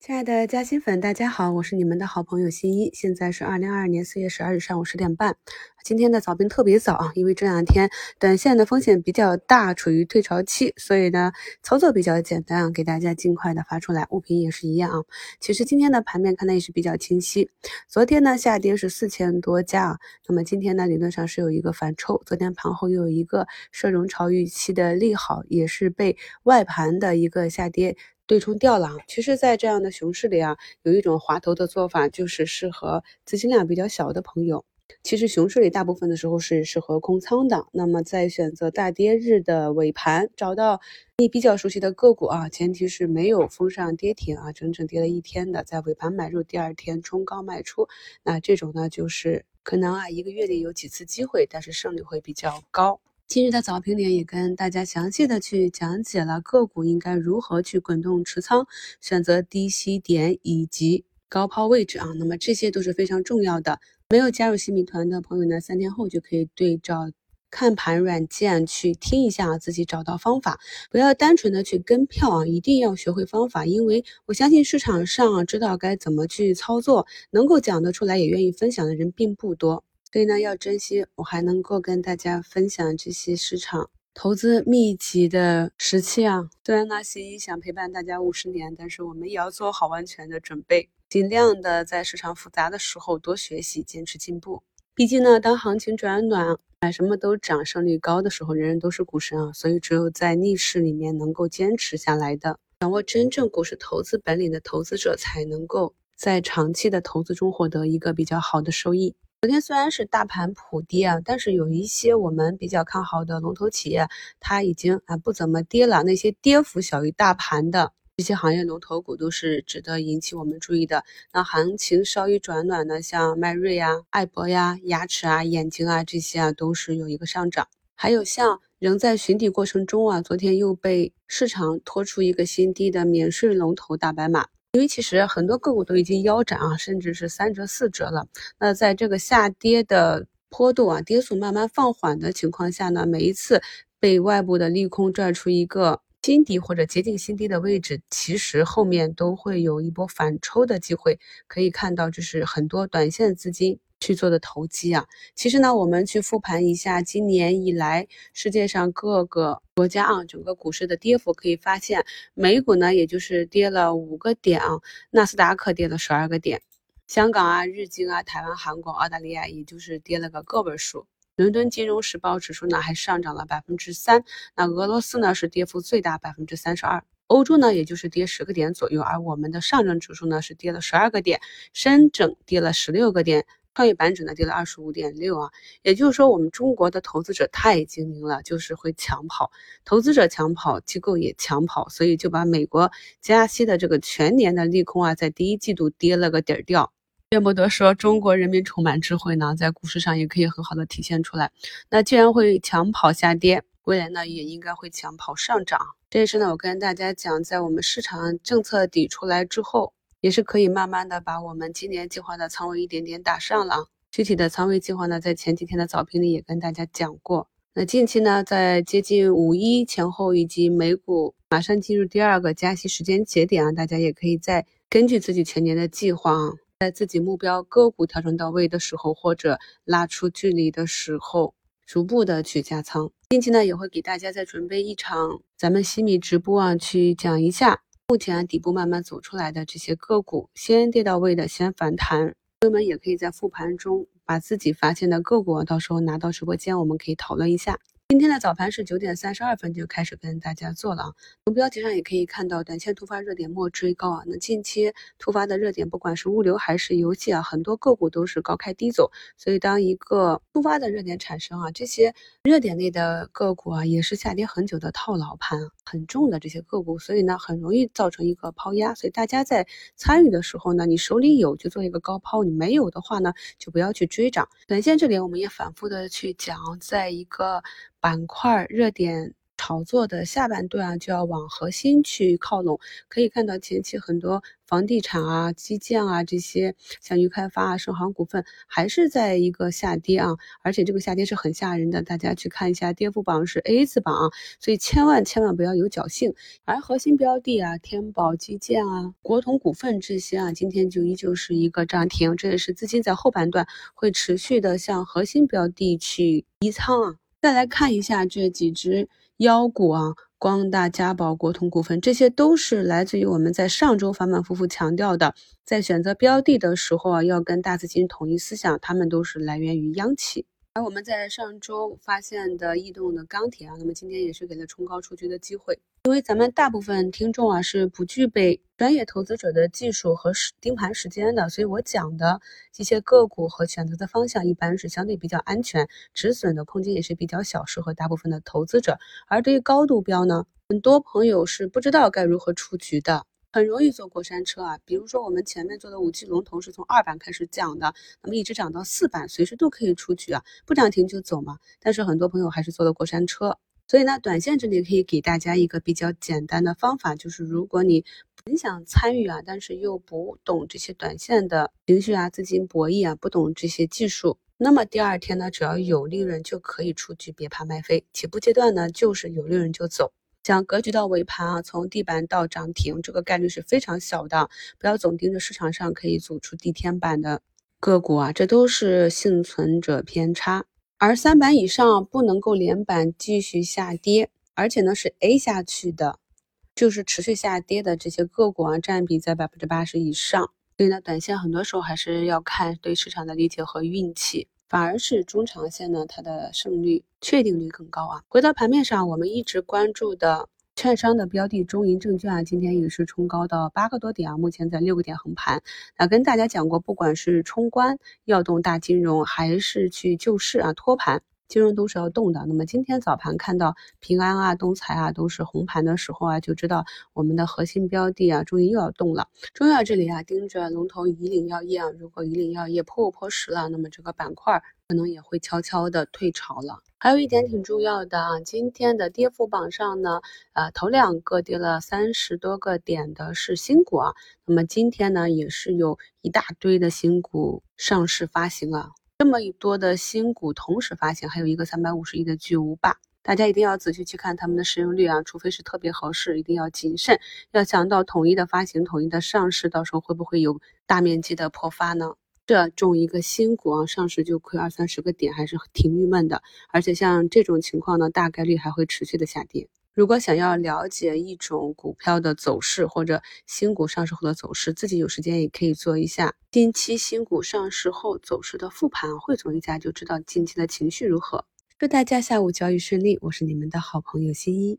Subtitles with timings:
[0.00, 2.90] 亲爱的嘉兴粉，大家好，我是你们的好朋友新一。
[2.94, 5.36] 现在是二零二二年四月十二日上午十点半。
[5.84, 11.32] 今天的早评特别早啊，因为这两天短线的风险比较大，处于退潮期，所以呢
[11.62, 14.06] 操作比较简单啊，给大家尽快的发出来。
[14.08, 15.04] 物品也是一样啊。
[15.38, 17.50] 其实今天的盘面看的也是比较清晰。
[17.86, 22.22] 昨天呢下跌是四千多家啊，那么今天呢理论上是有一个反抽。
[22.24, 27.98] 昨天盘后又有一个社融潮预期的利好，也是被外盘的一个下跌。
[28.30, 34.64] 对冲掉了，其实，在这样的熊市里啊，有一种滑头的做法，就是适合资金量比较小的朋友。
[35.02, 37.66] 其实熊市里大部分的时候是适合空仓的。
[37.72, 40.80] 那么在选择大跌日的尾盘，找到
[41.18, 47.88] 你比较熟悉的个股啊，前提是没有封上跌停啊，整整跌了一天的，在尾盘买入，第二天冲高卖出，
[48.22, 53.00] 那这种呢，就是可能啊一个月里有几次机会，但是胜率会比较高。
[53.30, 58.66] 今日的早评里也跟大家详细的去讲解了个股应该如何去滚动持仓，
[59.00, 63.78] 选择低吸点以及高抛位置啊，那么这些都是非常重要的。
[64.08, 67.08] 没有加入新米团的朋友呢，三天后就可以对照
[67.52, 70.58] 看盘软件去听一下，自己找到方法，
[70.90, 79.84] 不要单纯的去跟票啊，一定要学会方法，因为我相信市场上知道该怎么去操作，能够讲得出来也愿意分享的人并不多。
[80.12, 86.50] 所以呢，要珍惜我还能够跟大家分享这些市场投资秘籍的时期啊。
[86.66, 94.64] 虽然呢，新一想陪伴大家五十年，但是我们也要做好完全的准备，尽量的在市场复杂的时候多学习，坚持进步。
[94.96, 99.52] 毕竟呢，当行情转暖，买什么都涨，胜率高的时候，人人都是股神啊。
[99.52, 109.14] 所以，只有在逆市里面能够坚持下来的，掌握真正股市投资本领的投资者，才能够在长期的投资中获得一个比较好的收益。
[109.42, 114.06] 昨天虽然是大盘普跌啊，但是有一些我们比较看好的龙头企业，
[114.38, 116.02] 它已经啊不怎么跌了。
[116.02, 121.04] 那些跌幅小于大盘的这些行业龙头股都是值得引起我们注意的。
[121.32, 127.66] 那行情稍一转暖呢，像迈瑞呀、爱博呀、牙齿啊、眼睛啊这些啊，都是有一个上涨。
[127.94, 134.48] 还有像仍在寻底过程中啊，昨天又被市场拖出一个新低的免税龙头大白马。
[134.72, 138.28] 因为其实很多个股都已经腰斩啊，甚至是三折四折了。
[138.60, 143.60] 那在这个下跌的坡度啊，跌速慢慢放缓的情况下呢，每一次
[143.98, 151.18] 被外部的利空拽出一个新低或者接近新低的位置，其实后面都会有一波反抽的机会。
[151.48, 153.80] 可以看到，就是很多短线资金。
[154.00, 164.80] 去做的投机啊，其实呢，我们去复盘一下今年以来世界上各个国家啊，整个股市的跌幅，可以发现美股呢，也就是跌了五个点啊，
[165.10, 166.62] 纳斯达克跌了十二个点，
[167.06, 171.06] 香港啊、日经啊、台湾、韩国、澳大利亚，也就是跌了个个位数。
[171.36, 174.24] 伦敦金融时报指数呢，还上涨了百分之三，
[174.56, 181.40] 那俄罗斯呢是跌幅最大，百分之三十二，欧洲呢也就是跌十个点左右，而我们的上证指数呢是跌了十二个点，
[181.74, 183.46] 深证跌了十六个点。
[183.74, 185.50] 创业板指呢跌了二十五点六啊，
[185.82, 189.52] 也就是说我们中国的投资者太精明了，就是会抢跑，
[189.84, 196.92] 投资者抢跑，机构也抢跑，所以就把美国加息的这个全年的利空啊，在第一季度跌了个底儿掉。
[197.30, 201.52] 怨不得说中国人民充满智慧呢，在股市上也可以很好的体现出来。
[201.88, 205.80] 那既然会抢跑下跌，未来呢也应该会抢跑上涨。
[206.10, 209.94] 这也是呢我跟大家讲，在我们市场政策底出来之后。
[210.20, 213.88] 也是可以慢慢的把我们今年计划的仓位一点点打上了。
[214.10, 217.48] 具体的仓位计划呢，在前几天的早评里也跟大家讲过。
[217.74, 226.36] 那近期呢，在接近五一前后，以及美股马上进入第二个加息时间节点啊，大家也可以在根据自己全年的计划，
[226.80, 231.54] 在自己目标个股调整到位的时候，或者拉出距离的时候，
[231.86, 233.12] 逐步的去加仓。
[233.28, 237.82] 近期呢，也会给大家再准备一场咱们西米直播啊，去讲一下。
[238.10, 247.78] 目前底部慢慢走出来的这些个股，先跌到位的先反弹，朋友们也可以在复盘中把自己发现的个股，到时候拿到直播间，我们可以讨论一下。
[248.10, 254.24] 今天的早盘是九点三十二分就开始跟大家做了啊，从标题上也可以看到，短线突发热点莫追高啊。
[254.26, 259.12] 那近期突发的热点，不管是物流还是游戏啊，很多个股都是高开低走。
[259.36, 262.12] 所以当一个突发的热点产生啊，这些
[262.42, 268.92] 热点类的个股啊，也是下跌很久的套牢盘很重的这些个股，所以呢，很容易造成一个抛压。
[268.92, 274.48] 所以大家在参与的时候呢，你手里有就做一个高抛，你没有的话呢，就不要去追涨。
[274.66, 277.62] 短线这里我们也反复的去讲，在一个。
[278.00, 282.80] 板块热点炒作的下半段啊，就要往核心去靠拢。
[283.08, 290.30] 可以看到前期很多房地产啊、基建啊这些，像渝开发啊、盛航股份还是在一个下跌啊，
[290.62, 292.02] 而且这个下跌是很吓人的。
[292.02, 294.30] 大家去看一下跌幅榜是 A 字榜啊，
[294.60, 296.34] 所以千万千万不要有侥幸。
[296.64, 307.16] 而核心标的啊，天宝基建啊、国统股份这些啊，今天就依旧是一个涨停，这也是资金在后半段会持续的向核心标的去移仓啊。
[307.40, 309.08] 再来看一下这几只。
[309.38, 315.34] 妖股啊，光大、嘉宝、国统股份，这些都是来自于我们在上周反反复复强调的，
[315.64, 320.44] 在选择标的的时候啊，要跟大资金统一思想，它们都是来源于央企。
[320.72, 325.76] 而我们在上周发现的异动的钢铁啊，那么今天也是给了冲高出局的机会。
[326.04, 330.30] 因为咱们大部分听众啊是不具备专业投资者的技术和
[330.60, 332.40] 盯盘时间的，所以我讲的
[332.76, 338.96] 一些个股和选择的方向一般是相对比较安全，止损的空间也是比较小，适合大部分的投资者。
[339.26, 344.78] 而对于高度标呢，很多朋友是不知道该如何出局的，很容易坐过山车啊。
[344.84, 351.58] 比如说我们前面做的五 G 龙头是从二板开始讲的，那么一直涨到四板，随时都可以出局啊，不涨停就走嘛。
[351.80, 353.58] 但是很多朋友还是坐了过山车。
[353.86, 358.04] 所以呢，短线这里可以给大家一个比较简单的方法，就是如果你
[358.44, 368.06] 很想参与啊，但是又不懂这些短线的情绪啊、资金博弈啊，不懂这些技术，那么第二天呢，只要有利润就可以出局，别怕卖飞。
[368.12, 370.12] 起步阶段呢，就是有利润就走。
[370.42, 374.48] 讲格局到尾盘啊，从地板到涨停，这个概率是非常小的。
[374.78, 377.42] 不要总盯着市场上可以走出地天板的
[377.78, 380.64] 个股啊，这都是幸存者偏差。
[380.96, 386.18] 而三板以上不能够连板继续下跌，而且呢是 A 下去的，
[386.74, 390.50] 就是持续下跌的这些个股啊，占比在百分之八十以上。
[390.78, 398.22] 所以呢，短线很多时候还是要看对市场的理解和运气，反而是中长线呢，它的胜率确定率更高啊。
[398.28, 400.48] 回到盘面上，我们一直关注的。
[400.76, 405.62] 券商的标的中银证券啊，今天也是冲高到八个多点啊，目前在六个点横盘。
[405.98, 411.20] 那跟大家讲过，不管是冲关要动大金融，还是去救市啊托盘，
[411.50, 412.44] 金融都是要动的。
[412.46, 419.26] 那么今天早盘看到平安啊、东财啊都是红盘的时候啊，就知道我们的核心标的啊，终于又要动了。
[419.52, 426.78] 中药这里啊，盯着龙头以岭药业啊，如果以岭药业破五破十了，那么这个板块可能也会悄悄的退潮了。
[426.98, 430.20] 还有一点挺重要的啊，今天的跌幅榜上呢，
[430.52, 434.14] 呃，头两个跌了三十多个点的是新股啊。
[434.44, 438.90] 那么今天呢，也是有一大堆的新股上市发行啊。
[439.20, 447.20] 这么多的新股同时发行，还有一个三百五十亿的巨无霸，大家一定要仔细去看他们的市盈率啊，除非是特别合适，一定要谨慎。
[447.52, 452.14] 要想到统一的发行、统一的上市，到时候会不会有大面积的破发呢？
[452.46, 456.42] 这种一个新股啊，上市就亏二三十个点，还是挺郁闷的。
[456.70, 459.68] 而且像这种情况呢，大概率还会持续的下跌。
[459.92, 471.44] 如果想要了解一种股票的走势，或者新股上市后的走势，自己有时间也可以做一下近期新股上市后走势的复盘，汇总一下就知道近期的情绪如何。
[471.78, 474.78] 祝大家下午交易顺利，我是你们的好朋友新一。